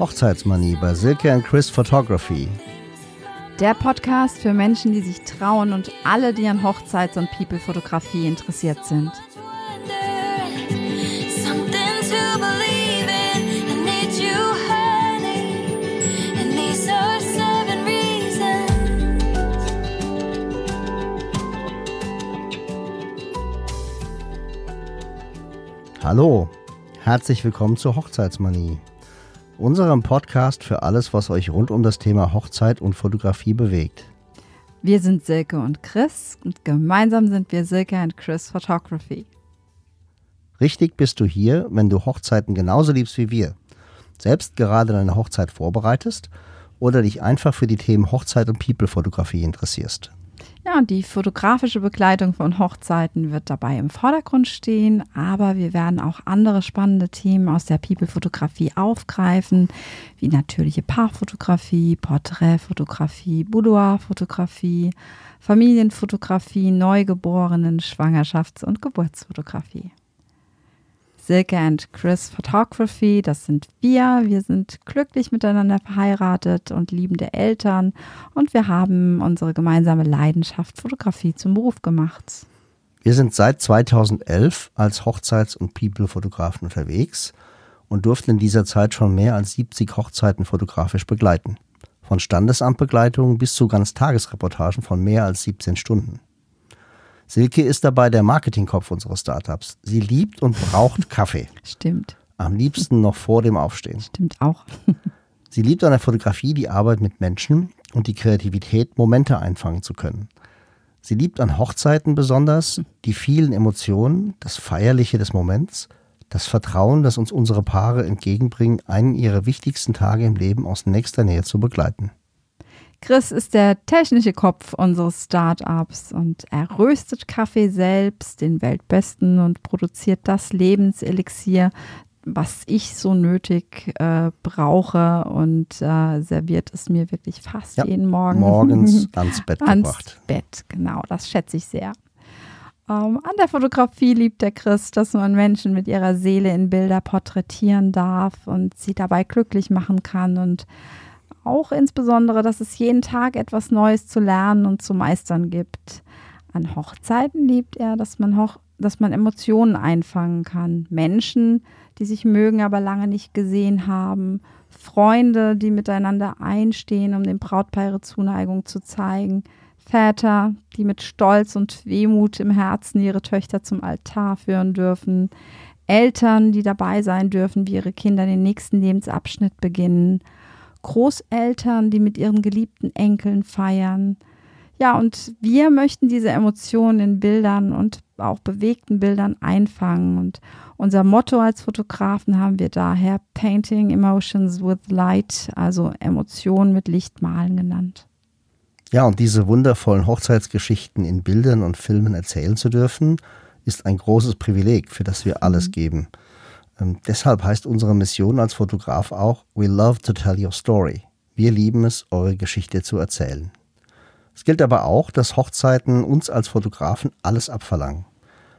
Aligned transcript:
Hochzeitsmanie 0.00 0.78
bei 0.80 0.94
Silke 0.94 1.30
and 1.30 1.44
Chris 1.44 1.68
Photography. 1.68 2.48
Der 3.60 3.74
Podcast 3.74 4.38
für 4.38 4.54
Menschen, 4.54 4.94
die 4.94 5.02
sich 5.02 5.20
trauen 5.20 5.74
und 5.74 5.92
alle, 6.04 6.32
die 6.32 6.48
an 6.48 6.62
Hochzeits- 6.62 7.18
und 7.18 7.30
People-Fotografie 7.32 8.26
interessiert 8.26 8.82
sind. 8.86 9.12
Hallo, 26.02 26.48
herzlich 27.02 27.44
willkommen 27.44 27.76
zur 27.76 27.96
Hochzeitsmanie, 27.96 28.78
unserem 29.60 30.02
Podcast 30.02 30.64
für 30.64 30.82
alles, 30.82 31.12
was 31.12 31.30
euch 31.30 31.50
rund 31.50 31.70
um 31.70 31.82
das 31.82 31.98
Thema 31.98 32.32
Hochzeit 32.32 32.80
und 32.80 32.94
Fotografie 32.94 33.54
bewegt. 33.54 34.04
Wir 34.82 35.00
sind 35.00 35.26
Silke 35.26 35.58
und 35.58 35.82
Chris 35.82 36.38
und 36.42 36.64
gemeinsam 36.64 37.28
sind 37.28 37.52
wir 37.52 37.66
Silke 37.66 37.98
and 37.98 38.16
Chris 38.16 38.50
Photography. 38.50 39.26
Richtig 40.60 40.96
bist 40.96 41.20
du 41.20 41.26
hier, 41.26 41.66
wenn 41.70 41.90
du 41.90 42.04
Hochzeiten 42.06 42.54
genauso 42.54 42.92
liebst 42.92 43.18
wie 43.18 43.30
wir, 43.30 43.54
selbst 44.18 44.56
gerade 44.56 44.94
deine 44.94 45.14
Hochzeit 45.14 45.50
vorbereitest 45.50 46.30
oder 46.78 47.02
dich 47.02 47.22
einfach 47.22 47.54
für 47.54 47.66
die 47.66 47.76
Themen 47.76 48.10
Hochzeit 48.10 48.48
und 48.48 48.58
People-Fotografie 48.58 49.42
interessierst. 49.42 50.10
Ja, 50.64 50.82
die 50.82 51.02
fotografische 51.02 51.80
Begleitung 51.80 52.34
von 52.34 52.58
Hochzeiten 52.58 53.32
wird 53.32 53.48
dabei 53.48 53.78
im 53.78 53.88
Vordergrund 53.88 54.46
stehen, 54.46 55.02
aber 55.14 55.56
wir 55.56 55.72
werden 55.72 55.98
auch 55.98 56.20
andere 56.26 56.60
spannende 56.60 57.08
Themen 57.08 57.48
aus 57.48 57.64
der 57.64 57.78
People-Fotografie 57.78 58.72
aufgreifen, 58.76 59.68
wie 60.18 60.28
natürliche 60.28 60.82
Paarfotografie, 60.82 61.96
Porträtfotografie, 61.96 63.44
Boudoir-Fotografie, 63.44 64.90
Familienfotografie, 65.40 66.70
Neugeborenen, 66.70 67.80
Schwangerschafts- 67.80 68.64
und 68.64 68.82
Geburtsfotografie. 68.82 69.90
Silke 71.30 71.56
and 71.56 71.92
Chris 71.92 72.28
Photography, 72.28 73.22
das 73.22 73.44
sind 73.44 73.68
wir. 73.80 74.22
Wir 74.24 74.40
sind 74.42 74.80
glücklich 74.84 75.30
miteinander 75.30 75.78
verheiratet 75.78 76.72
und 76.72 76.90
liebende 76.90 77.32
Eltern 77.32 77.92
und 78.34 78.52
wir 78.52 78.66
haben 78.66 79.22
unsere 79.22 79.54
gemeinsame 79.54 80.02
Leidenschaft 80.02 80.80
Fotografie 80.80 81.32
zum 81.32 81.54
Beruf 81.54 81.82
gemacht. 81.82 82.24
Wir 83.04 83.14
sind 83.14 83.32
seit 83.32 83.60
2011 83.60 84.72
als 84.74 85.04
Hochzeits- 85.06 85.56
und 85.56 85.72
People-Fotografen 85.72 86.64
unterwegs 86.64 87.32
und 87.86 88.06
durften 88.06 88.32
in 88.32 88.38
dieser 88.38 88.64
Zeit 88.64 88.92
schon 88.92 89.14
mehr 89.14 89.36
als 89.36 89.52
70 89.52 89.96
Hochzeiten 89.96 90.44
fotografisch 90.44 91.06
begleiten. 91.06 91.58
Von 92.02 92.18
Standesamtbegleitungen 92.18 93.38
bis 93.38 93.54
zu 93.54 93.68
Ganztagesreportagen 93.68 94.82
von 94.82 95.00
mehr 95.00 95.26
als 95.26 95.44
17 95.44 95.76
Stunden. 95.76 96.18
Silke 97.30 97.62
ist 97.62 97.84
dabei 97.84 98.10
der 98.10 98.24
Marketingkopf 98.24 98.90
unseres 98.90 99.20
Startups. 99.20 99.78
Sie 99.84 100.00
liebt 100.00 100.42
und 100.42 100.60
braucht 100.72 101.08
Kaffee. 101.10 101.46
Stimmt. 101.62 102.16
Am 102.38 102.56
liebsten 102.56 103.02
noch 103.02 103.14
vor 103.14 103.40
dem 103.40 103.56
Aufstehen. 103.56 104.00
Stimmt 104.00 104.40
auch. 104.40 104.64
Sie 105.48 105.62
liebt 105.62 105.84
an 105.84 105.92
der 105.92 106.00
Fotografie 106.00 106.54
die 106.54 106.68
Arbeit 106.68 107.00
mit 107.00 107.20
Menschen 107.20 107.70
und 107.94 108.08
die 108.08 108.14
Kreativität, 108.14 108.98
Momente 108.98 109.38
einfangen 109.38 109.84
zu 109.84 109.94
können. 109.94 110.28
Sie 111.02 111.14
liebt 111.14 111.38
an 111.38 111.56
Hochzeiten 111.56 112.16
besonders 112.16 112.80
die 113.04 113.14
vielen 113.14 113.52
Emotionen, 113.52 114.34
das 114.40 114.56
Feierliche 114.56 115.16
des 115.16 115.32
Moments, 115.32 115.88
das 116.30 116.48
Vertrauen, 116.48 117.04
das 117.04 117.16
uns 117.16 117.30
unsere 117.30 117.62
Paare 117.62 118.04
entgegenbringen, 118.06 118.82
einen 118.86 119.14
ihrer 119.14 119.46
wichtigsten 119.46 119.94
Tage 119.94 120.24
im 120.26 120.34
Leben 120.34 120.66
aus 120.66 120.84
nächster 120.84 121.22
Nähe 121.22 121.44
zu 121.44 121.60
begleiten. 121.60 122.10
Chris 123.02 123.32
ist 123.32 123.54
der 123.54 123.84
technische 123.86 124.34
Kopf 124.34 124.74
unseres 124.74 125.24
Startups 125.24 126.12
und 126.12 126.44
er 126.50 126.68
röstet 126.78 127.28
Kaffee 127.28 127.68
selbst, 127.68 128.42
den 128.42 128.60
weltbesten, 128.60 129.38
und 129.38 129.62
produziert 129.62 130.20
das 130.24 130.52
Lebenselixier, 130.52 131.70
was 132.24 132.62
ich 132.66 132.94
so 132.94 133.14
nötig 133.14 133.94
äh, 133.98 134.30
brauche 134.42 135.24
und 135.24 135.80
äh, 135.80 136.20
serviert 136.20 136.70
es 136.74 136.90
mir 136.90 137.10
wirklich 137.10 137.40
fast 137.40 137.78
ja, 137.78 137.86
jeden 137.86 138.06
Morgen. 138.06 138.40
Morgens 138.40 139.08
ans 139.16 139.44
Bett 139.46 139.62
ans 139.62 139.88
gebracht. 139.88 140.20
Bett, 140.26 140.64
genau, 140.68 141.02
das 141.08 141.30
schätze 141.30 141.56
ich 141.56 141.64
sehr. 141.64 141.92
Ähm, 142.90 143.18
an 143.22 143.32
der 143.38 143.48
Fotografie 143.48 144.12
liebt 144.12 144.42
der 144.42 144.50
Chris, 144.50 144.90
dass 144.90 145.14
man 145.14 145.34
Menschen 145.34 145.72
mit 145.72 145.88
ihrer 145.88 146.14
Seele 146.14 146.52
in 146.52 146.68
Bilder 146.68 147.00
porträtieren 147.00 147.92
darf 147.92 148.46
und 148.46 148.76
sie 148.76 148.94
dabei 148.94 149.24
glücklich 149.24 149.70
machen 149.70 150.02
kann 150.02 150.36
und 150.36 150.66
auch 151.44 151.72
insbesondere, 151.72 152.42
dass 152.42 152.60
es 152.60 152.78
jeden 152.78 153.02
Tag 153.02 153.36
etwas 153.36 153.70
Neues 153.70 154.06
zu 154.06 154.20
lernen 154.20 154.66
und 154.66 154.82
zu 154.82 154.94
meistern 154.94 155.50
gibt. 155.50 156.02
An 156.52 156.74
Hochzeiten 156.74 157.46
liebt 157.46 157.76
er, 157.76 157.96
dass 157.96 158.18
man, 158.18 158.36
Hoch 158.36 158.58
dass 158.78 159.00
man 159.00 159.12
Emotionen 159.12 159.76
einfangen 159.76 160.42
kann. 160.42 160.86
Menschen, 160.90 161.62
die 161.98 162.04
sich 162.04 162.24
mögen, 162.24 162.62
aber 162.62 162.80
lange 162.80 163.06
nicht 163.06 163.34
gesehen 163.34 163.86
haben. 163.86 164.40
Freunde, 164.68 165.56
die 165.56 165.70
miteinander 165.70 166.40
einstehen, 166.40 167.14
um 167.14 167.22
dem 167.22 167.38
Brautpaar 167.38 167.88
ihre 167.88 168.00
Zuneigung 168.00 168.64
zu 168.64 168.80
zeigen. 168.80 169.44
Väter, 169.78 170.54
die 170.76 170.84
mit 170.84 171.02
Stolz 171.02 171.56
und 171.56 171.84
Wehmut 171.84 172.38
im 172.40 172.50
Herzen 172.50 173.00
ihre 173.00 173.22
Töchter 173.22 173.62
zum 173.62 173.82
Altar 173.82 174.36
führen 174.36 174.72
dürfen. 174.72 175.30
Eltern, 175.86 176.52
die 176.52 176.62
dabei 176.62 177.02
sein 177.02 177.30
dürfen, 177.30 177.66
wie 177.66 177.72
ihre 177.72 177.92
Kinder 177.92 178.24
den 178.24 178.42
nächsten 178.42 178.80
Lebensabschnitt 178.80 179.60
beginnen. 179.60 180.20
Großeltern, 180.82 181.90
die 181.90 182.00
mit 182.00 182.18
ihren 182.18 182.42
geliebten 182.42 182.94
Enkeln 182.94 183.42
feiern. 183.42 184.16
Ja, 184.80 184.98
und 184.98 185.34
wir 185.40 185.70
möchten 185.70 186.08
diese 186.08 186.30
Emotionen 186.30 187.00
in 187.00 187.20
Bildern 187.20 187.72
und 187.72 188.00
auch 188.16 188.38
bewegten 188.38 188.98
Bildern 188.98 189.36
einfangen. 189.40 190.16
Und 190.16 190.40
unser 190.78 191.04
Motto 191.04 191.38
als 191.38 191.60
Fotografen 191.60 192.38
haben 192.38 192.58
wir 192.58 192.70
daher 192.70 193.20
Painting 193.34 193.90
Emotions 193.90 194.62
with 194.64 194.78
Light, 194.88 195.50
also 195.54 195.92
Emotionen 196.00 196.72
mit 196.72 196.88
Licht 196.88 197.20
malen 197.20 197.58
genannt. 197.58 198.06
Ja, 198.90 199.04
und 199.04 199.18
diese 199.18 199.46
wundervollen 199.46 200.06
Hochzeitsgeschichten 200.06 201.04
in 201.04 201.22
Bildern 201.22 201.62
und 201.62 201.76
Filmen 201.76 202.14
erzählen 202.14 202.56
zu 202.56 202.70
dürfen, 202.70 203.18
ist 203.64 203.86
ein 203.86 203.98
großes 203.98 204.36
Privileg, 204.36 204.90
für 204.90 205.04
das 205.04 205.24
wir 205.24 205.42
alles 205.42 205.68
mhm. 205.68 205.72
geben. 205.72 206.08
Ähm, 206.80 206.98
deshalb 207.06 207.42
heißt 207.44 207.66
unsere 207.66 207.94
Mission 207.94 208.40
als 208.40 208.54
Fotograf 208.54 209.12
auch 209.12 209.44
We 209.54 209.66
love 209.66 210.00
to 210.00 210.12
tell 210.12 210.42
your 210.42 210.52
story. 210.52 211.02
Wir 211.34 211.50
lieben 211.50 211.84
es, 211.84 212.06
eure 212.10 212.36
Geschichte 212.36 212.82
zu 212.82 212.98
erzählen. 212.98 213.50
Es 214.34 214.44
gilt 214.44 214.62
aber 214.62 214.84
auch, 214.84 215.10
dass 215.10 215.36
Hochzeiten 215.36 216.02
uns 216.04 216.30
als 216.30 216.48
Fotografen 216.48 217.10
alles 217.22 217.50
abverlangen. 217.50 218.06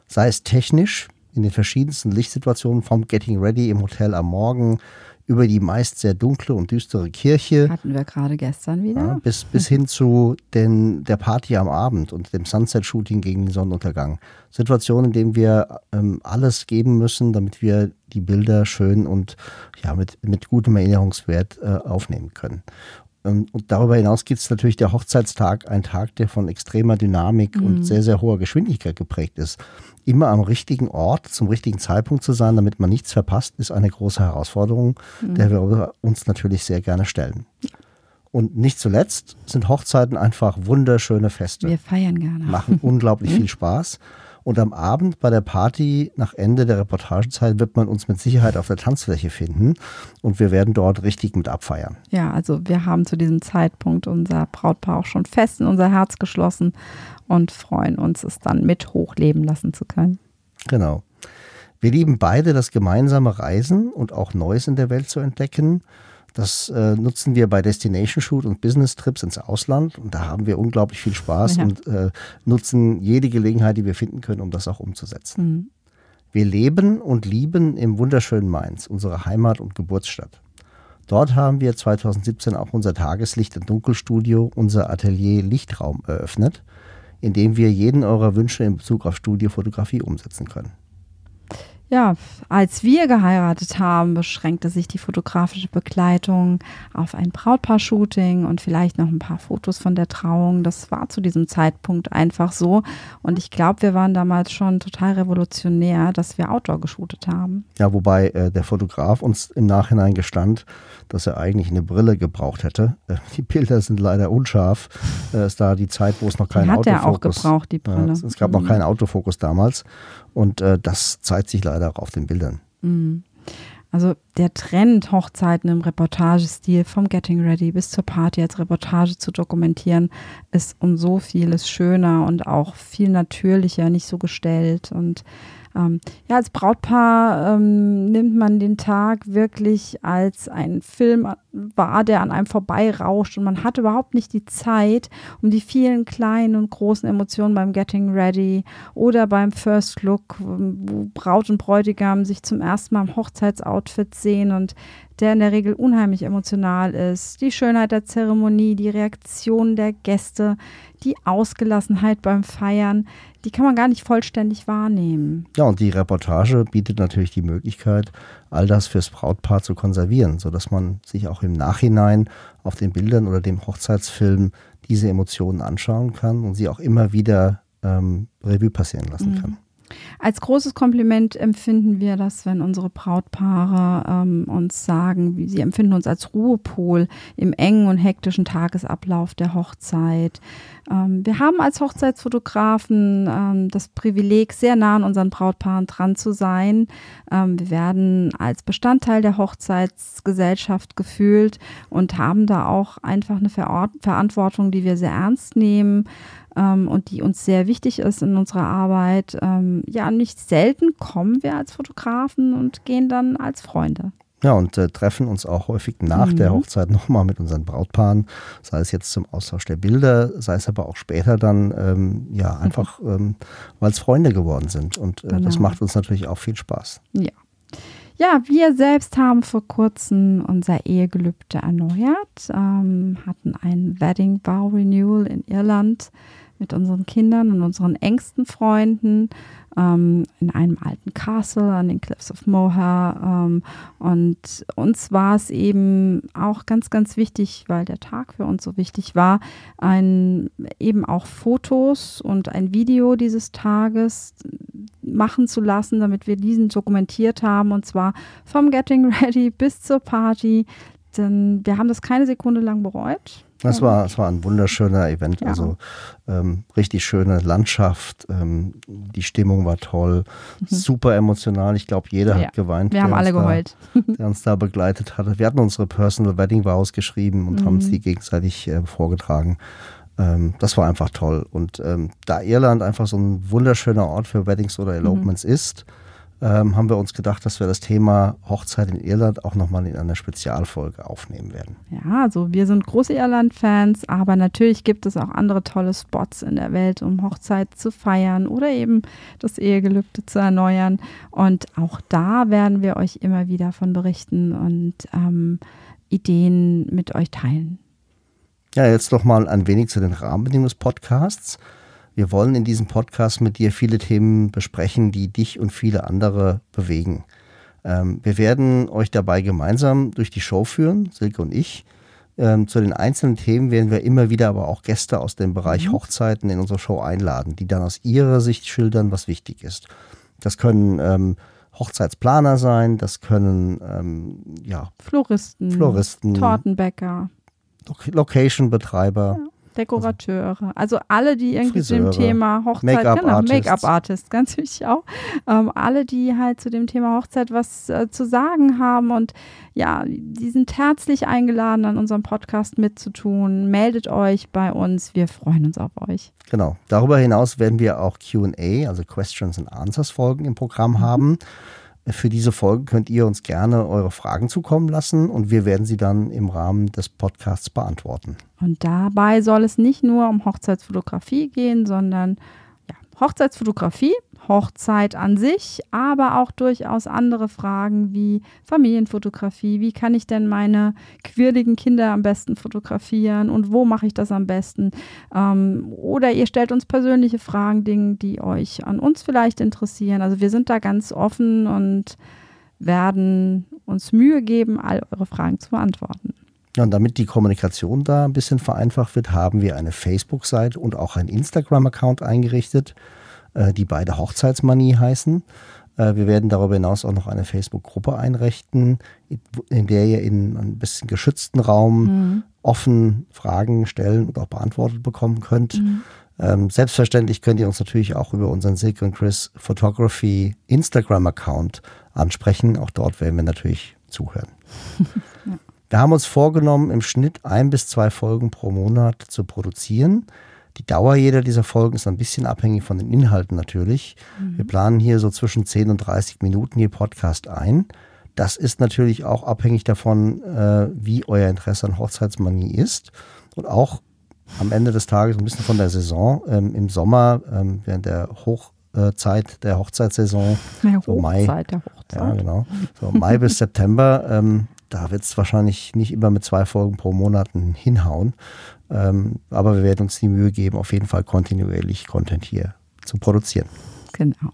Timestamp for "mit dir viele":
313.42-313.98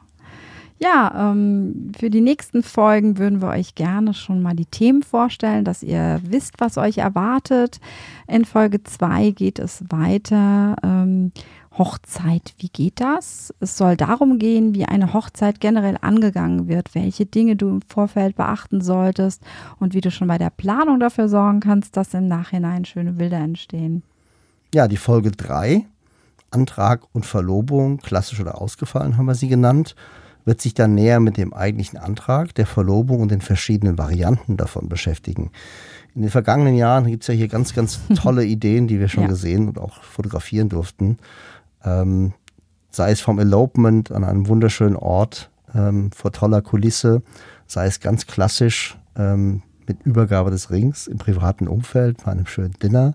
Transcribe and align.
Ja, 0.79 1.31
ähm, 1.31 1.91
für 1.97 2.11
die 2.11 2.21
nächsten 2.21 2.61
Folgen 2.61 3.17
würden 3.17 3.41
wir 3.41 3.49
euch 3.49 3.73
gerne 3.73 4.13
schon 4.13 4.43
mal 4.43 4.55
die 4.55 4.67
Themen 4.67 5.01
vorstellen, 5.01 5.65
dass 5.65 5.81
ihr 5.81 6.21
wisst, 6.23 6.59
was 6.59 6.77
euch 6.77 6.99
erwartet. 6.99 7.79
In 8.27 8.45
Folge 8.45 8.83
2 8.83 9.31
geht 9.31 9.57
es 9.57 9.83
weiter. 9.89 10.75
Ähm, 10.83 11.31
Hochzeit, 11.77 12.53
wie 12.57 12.69
geht 12.69 12.99
das? 12.99 13.53
Es 13.59 13.77
soll 13.77 13.97
darum 13.97 14.39
gehen, 14.39 14.73
wie 14.73 14.85
eine 14.85 15.13
Hochzeit 15.13 15.59
generell 15.59 15.97
angegangen 16.01 16.67
wird, 16.67 16.95
welche 16.95 17.25
Dinge 17.25 17.55
du 17.55 17.69
im 17.69 17.81
Vorfeld 17.81 18.35
beachten 18.35 18.81
solltest 18.81 19.43
und 19.79 19.93
wie 19.93 20.01
du 20.01 20.09
schon 20.09 20.27
bei 20.27 20.37
der 20.37 20.49
Planung 20.49 20.99
dafür 20.99 21.29
sorgen 21.29 21.59
kannst, 21.59 21.95
dass 21.95 22.13
im 22.13 22.27
Nachhinein 22.27 22.85
schöne 22.85 23.13
Bilder 23.13 23.37
entstehen. 23.37 24.03
Ja, 24.73 24.87
die 24.87 24.97
Folge 24.97 25.31
3, 25.31 25.85
Antrag 26.51 27.03
und 27.13 27.25
Verlobung, 27.25 27.97
klassisch 27.97 28.39
oder 28.39 28.59
ausgefallen 28.59 29.17
haben 29.17 29.25
wir 29.25 29.35
sie 29.35 29.47
genannt, 29.47 29.95
wird 30.45 30.61
sich 30.61 30.73
dann 30.73 30.95
näher 30.95 31.19
mit 31.19 31.35
dem 31.35 31.53
eigentlichen 31.53 31.99
Antrag, 31.99 32.55
der 32.55 32.65
Verlobung 32.65 33.19
und 33.19 33.31
den 33.31 33.41
verschiedenen 33.41 33.97
Varianten 33.97 34.55
davon 34.55 34.87
beschäftigen. 34.87 35.51
In 36.15 36.21
den 36.21 36.31
vergangenen 36.31 36.75
Jahren 36.75 37.05
gibt 37.05 37.23
es 37.23 37.27
ja 37.27 37.33
hier 37.33 37.49
ganz, 37.49 37.75
ganz 37.75 37.99
tolle 38.15 38.45
Ideen, 38.45 38.87
die 38.87 38.99
wir 38.99 39.09
schon 39.09 39.23
ja. 39.23 39.29
gesehen 39.29 39.67
und 39.67 39.77
auch 39.77 40.01
fotografieren 40.03 40.69
durften. 40.69 41.17
Ähm, 41.87 42.33
sei 42.89 43.11
es 43.11 43.21
vom 43.21 43.39
Elopement 43.39 44.11
an 44.11 44.23
einem 44.23 44.47
wunderschönen 44.47 44.95
Ort 44.95 45.49
ähm, 45.73 46.11
vor 46.11 46.31
toller 46.31 46.61
Kulisse, 46.61 47.21
sei 47.67 47.85
es 47.85 47.99
ganz 47.99 48.27
klassisch 48.27 48.97
ähm, 49.15 49.61
mit 49.87 50.03
Übergabe 50.03 50.51
des 50.51 50.69
Rings 50.71 51.07
im 51.07 51.17
privaten 51.17 51.67
Umfeld 51.67 52.23
bei 52.25 52.31
einem 52.31 52.47
schönen 52.47 52.73
Dinner 52.73 53.13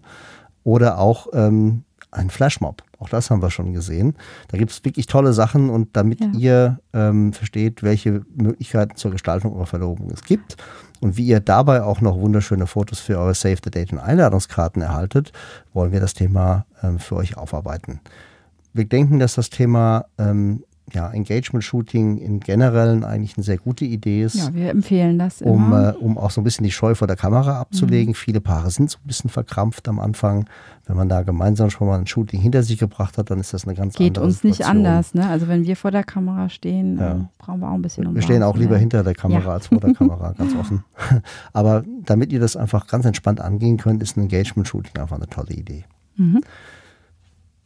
oder 0.64 0.99
auch 0.99 1.26
ähm, 1.35 1.85
ein 2.11 2.31
Flashmob. 2.31 2.83
Auch 2.99 3.09
das 3.09 3.31
haben 3.31 3.43
wir 3.43 3.50
schon 3.50 3.73
gesehen. 3.73 4.14
Da 4.49 4.59
gibt 4.59 4.71
es 4.71 4.85
wirklich 4.85 5.07
tolle 5.07 5.33
Sachen 5.33 5.71
und 5.71 5.97
damit 5.97 6.21
ja. 6.21 6.31
ihr 6.37 6.81
ähm, 6.93 7.33
versteht, 7.33 7.83
welche 7.83 8.23
Möglichkeiten 8.35 8.97
zur 8.97 9.11
Gestaltung 9.11 9.55
eurer 9.55 9.67
Verlobung 9.67 10.11
es 10.11 10.23
gibt 10.23 10.57
und 11.00 11.17
wie 11.17 11.26
ihr 11.26 11.41
dabei 11.41 11.83
auch 11.83 12.00
noch 12.00 12.19
wunderschöne 12.19 12.67
Fotos 12.67 13.00
für 13.00 13.19
eure 13.19 13.35
Save 13.35 13.59
the 13.64 13.71
Date 13.71 13.93
und 13.93 13.99
Einladungskarten 13.99 14.83
erhaltet, 14.83 15.33
wollen 15.73 15.91
wir 15.91 16.00
das 16.00 16.14
Thema 16.14 16.67
ähm, 16.83 16.99
für 16.99 17.17
euch 17.17 17.37
aufarbeiten 17.37 18.00
wir 18.73 18.85
denken, 18.85 19.19
dass 19.19 19.35
das 19.35 19.50
Thema 19.50 20.07
ähm, 20.19 20.64
ja, 20.93 21.11
Engagement-Shooting 21.11 22.19
in 22.19 22.41
generellen 22.41 23.05
eigentlich 23.05 23.37
eine 23.37 23.45
sehr 23.45 23.57
gute 23.57 23.85
Idee 23.85 24.25
ist. 24.25 24.35
Ja, 24.35 24.52
wir 24.52 24.71
empfehlen 24.71 25.19
das 25.19 25.41
Um, 25.41 25.73
äh, 25.73 25.93
um 25.93 26.19
auch 26.19 26.31
so 26.31 26.41
ein 26.41 26.45
bisschen 26.45 26.64
die 26.64 26.71
Scheu 26.71 26.95
vor 26.95 27.07
der 27.07 27.17
Kamera 27.17 27.61
abzulegen. 27.61 28.11
Mhm. 28.11 28.17
Viele 28.17 28.41
Paare 28.41 28.71
sind 28.71 28.91
so 28.91 28.99
ein 28.99 29.07
bisschen 29.07 29.31
verkrampft 29.31 29.88
am 29.88 29.99
Anfang. 30.00 30.47
Wenn 30.87 30.97
man 30.97 31.09
da 31.09 31.23
gemeinsam 31.23 31.71
schon 31.71 31.87
mal 31.87 31.99
ein 31.99 32.07
Shooting 32.07 32.41
hinter 32.41 32.62
sich 32.62 32.79
gebracht 32.79 33.17
hat, 33.17 33.31
dann 33.31 33.38
ist 33.38 33.55
das 33.55 33.64
eine 33.64 33.75
ganz 33.75 33.95
Geht 33.95 34.19
andere 34.19 34.25
uns 34.26 34.45
nicht 34.45 34.67
anders. 34.67 35.14
Ne? 35.14 35.26
Also 35.29 35.49
wenn 35.49 35.64
wir 35.64 35.76
vor 35.76 35.93
der 35.93 36.02
Kamera 36.02 36.49
stehen, 36.49 36.99
ja. 36.99 37.29
brauchen 37.38 37.61
wir 37.61 37.69
auch 37.69 37.75
ein 37.75 37.83
bisschen 37.83 38.07
um 38.07 38.14
Wir 38.14 38.23
stehen 38.23 38.43
auch 38.43 38.57
lieber 38.57 38.76
hinter 38.76 39.02
der 39.05 39.14
Kamera 39.14 39.45
ja. 39.45 39.52
als 39.52 39.69
vor 39.69 39.81
der 39.81 39.95
Kamera, 39.95 40.33
ganz 40.33 40.55
offen. 40.57 40.85
Aber 41.52 41.85
damit 42.05 42.33
ihr 42.33 42.41
das 42.41 42.57
einfach 42.57 42.87
ganz 42.88 43.07
entspannt 43.07 43.41
angehen 43.41 43.76
könnt, 43.76 44.02
ist 44.02 44.17
ein 44.17 44.25
Engagement-Shooting 44.25 45.00
einfach 45.00 45.17
eine 45.17 45.29
tolle 45.29 45.55
Idee. 45.55 45.85
Mhm. 46.17 46.43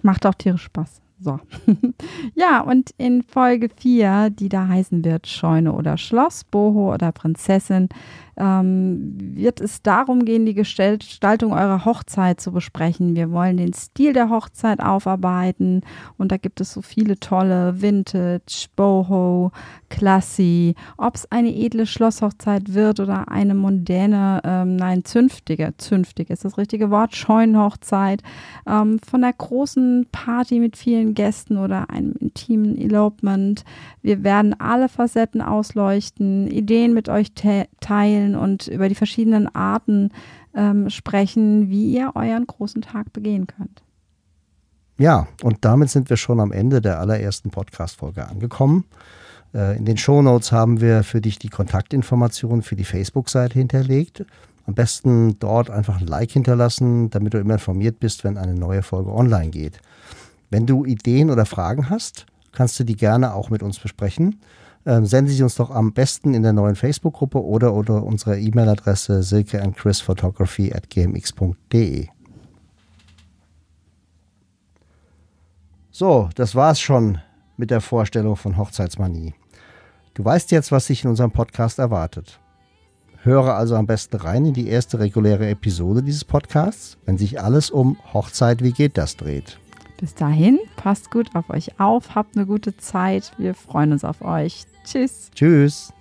Macht 0.02 0.26
auch 0.26 0.34
tierisch 0.34 0.64
Spaß. 0.64 1.00
So. 1.18 1.40
ja, 2.34 2.60
und 2.60 2.90
in 2.98 3.22
Folge 3.22 3.70
4, 3.74 4.30
die 4.30 4.48
da 4.48 4.68
heißen 4.68 5.04
wird 5.04 5.26
Scheune 5.26 5.72
oder 5.72 5.96
Schloss, 5.96 6.44
Boho 6.44 6.92
oder 6.92 7.10
Prinzessin, 7.12 7.88
ähm, 8.36 9.14
wird 9.34 9.60
es 9.60 9.82
darum 9.82 10.24
gehen, 10.24 10.44
die 10.44 10.54
Gestaltung 10.54 11.52
eurer 11.52 11.84
Hochzeit 11.84 12.40
zu 12.40 12.52
besprechen. 12.52 13.16
Wir 13.16 13.30
wollen 13.30 13.56
den 13.56 13.72
Stil 13.72 14.12
der 14.12 14.28
Hochzeit 14.28 14.80
aufarbeiten 14.80 15.82
und 16.18 16.32
da 16.32 16.36
gibt 16.36 16.60
es 16.60 16.72
so 16.72 16.82
viele 16.82 17.18
tolle 17.18 17.80
Vintage, 17.80 18.66
Boho, 18.76 19.52
Classy, 19.88 20.74
ob 20.98 21.14
es 21.14 21.30
eine 21.30 21.54
edle 21.54 21.86
Schlosshochzeit 21.86 22.74
wird 22.74 23.00
oder 23.00 23.30
eine 23.30 23.54
moderne, 23.54 24.42
ähm, 24.44 24.76
nein, 24.76 25.04
zünftige, 25.04 25.74
zünftig 25.78 26.28
ist 26.28 26.44
das 26.44 26.58
richtige 26.58 26.90
Wort, 26.90 27.16
Scheunenhochzeit, 27.16 28.22
ähm, 28.66 28.98
von 28.98 29.22
der 29.22 29.32
großen 29.32 30.06
Party 30.12 30.58
mit 30.58 30.76
vielen 30.76 31.14
Gästen 31.14 31.56
oder 31.56 31.88
einem 31.88 32.12
intimen 32.20 32.76
Elopement. 32.76 33.64
Wir 34.02 34.24
werden 34.24 34.58
alle 34.60 34.88
Facetten 34.88 35.40
ausleuchten, 35.40 36.48
Ideen 36.48 36.92
mit 36.92 37.08
euch 37.08 37.32
teilen 37.32 38.25
erzählen 38.26 38.36
und 38.36 38.66
über 38.68 38.88
die 38.88 38.94
verschiedenen 38.94 39.54
Arten 39.54 40.10
ähm, 40.54 40.90
sprechen, 40.90 41.70
wie 41.70 41.92
ihr 41.92 42.12
euren 42.14 42.46
großen 42.46 42.82
Tag 42.82 43.12
begehen 43.12 43.46
könnt. 43.46 43.82
Ja, 44.98 45.28
und 45.42 45.58
damit 45.64 45.90
sind 45.90 46.08
wir 46.08 46.16
schon 46.16 46.40
am 46.40 46.52
Ende 46.52 46.80
der 46.80 46.98
allerersten 46.98 47.50
Podcast-Folge 47.50 48.26
angekommen. 48.26 48.84
Äh, 49.54 49.76
in 49.76 49.84
den 49.84 49.98
Shownotes 49.98 50.52
haben 50.52 50.80
wir 50.80 51.02
für 51.04 51.20
dich 51.20 51.38
die 51.38 51.50
Kontaktinformationen 51.50 52.62
für 52.62 52.76
die 52.76 52.84
Facebook-Seite 52.84 53.58
hinterlegt. 53.58 54.24
Am 54.66 54.74
besten 54.74 55.38
dort 55.38 55.70
einfach 55.70 56.00
ein 56.00 56.06
Like 56.06 56.32
hinterlassen, 56.32 57.10
damit 57.10 57.34
du 57.34 57.38
immer 57.38 57.54
informiert 57.54 58.00
bist, 58.00 58.24
wenn 58.24 58.38
eine 58.38 58.54
neue 58.54 58.82
Folge 58.82 59.12
online 59.12 59.50
geht. 59.50 59.80
Wenn 60.50 60.66
du 60.66 60.84
Ideen 60.84 61.30
oder 61.30 61.44
Fragen 61.44 61.90
hast, 61.90 62.26
kannst 62.52 62.80
du 62.80 62.84
die 62.84 62.96
gerne 62.96 63.34
auch 63.34 63.50
mit 63.50 63.62
uns 63.62 63.78
besprechen 63.78 64.40
ähm, 64.86 65.04
senden 65.04 65.34
Sie 65.34 65.42
uns 65.42 65.56
doch 65.56 65.70
am 65.70 65.92
besten 65.92 66.32
in 66.32 66.42
der 66.42 66.52
neuen 66.52 66.76
Facebook-Gruppe 66.76 67.44
oder 67.44 67.74
unter 67.74 68.04
unserer 68.04 68.36
E-Mail-Adresse 68.38 69.22
silkeandchrisphotography 69.22 70.72
at 70.72 70.88
gmx.de. 70.88 72.08
So, 75.90 76.28
das 76.36 76.54
war's 76.54 76.80
schon 76.80 77.18
mit 77.56 77.70
der 77.70 77.80
Vorstellung 77.80 78.36
von 78.36 78.56
Hochzeitsmanie. 78.56 79.34
Du 80.14 80.24
weißt 80.24 80.50
jetzt, 80.52 80.70
was 80.70 80.86
sich 80.86 81.04
in 81.04 81.10
unserem 81.10 81.32
Podcast 81.32 81.78
erwartet. 81.78 82.38
Höre 83.22 83.54
also 83.54 83.74
am 83.74 83.86
besten 83.86 84.16
rein 84.16 84.44
in 84.44 84.54
die 84.54 84.68
erste 84.68 85.00
reguläre 85.00 85.48
Episode 85.48 86.02
dieses 86.02 86.24
Podcasts, 86.24 86.96
wenn 87.06 87.18
sich 87.18 87.40
alles 87.40 87.70
um 87.70 87.96
Hochzeit, 88.14 88.62
wie 88.62 88.72
geht 88.72 88.96
das 88.96 89.16
dreht. 89.16 89.58
Bis 89.98 90.14
dahin, 90.14 90.60
passt 90.76 91.10
gut 91.10 91.34
auf 91.34 91.50
euch 91.50 91.80
auf, 91.80 92.14
habt 92.14 92.36
eine 92.36 92.46
gute 92.46 92.76
Zeit. 92.76 93.32
Wir 93.38 93.54
freuen 93.54 93.92
uns 93.92 94.04
auf 94.04 94.22
euch. 94.22 94.66
Tschüss. 94.86 95.30
Tschüss. 95.34 95.92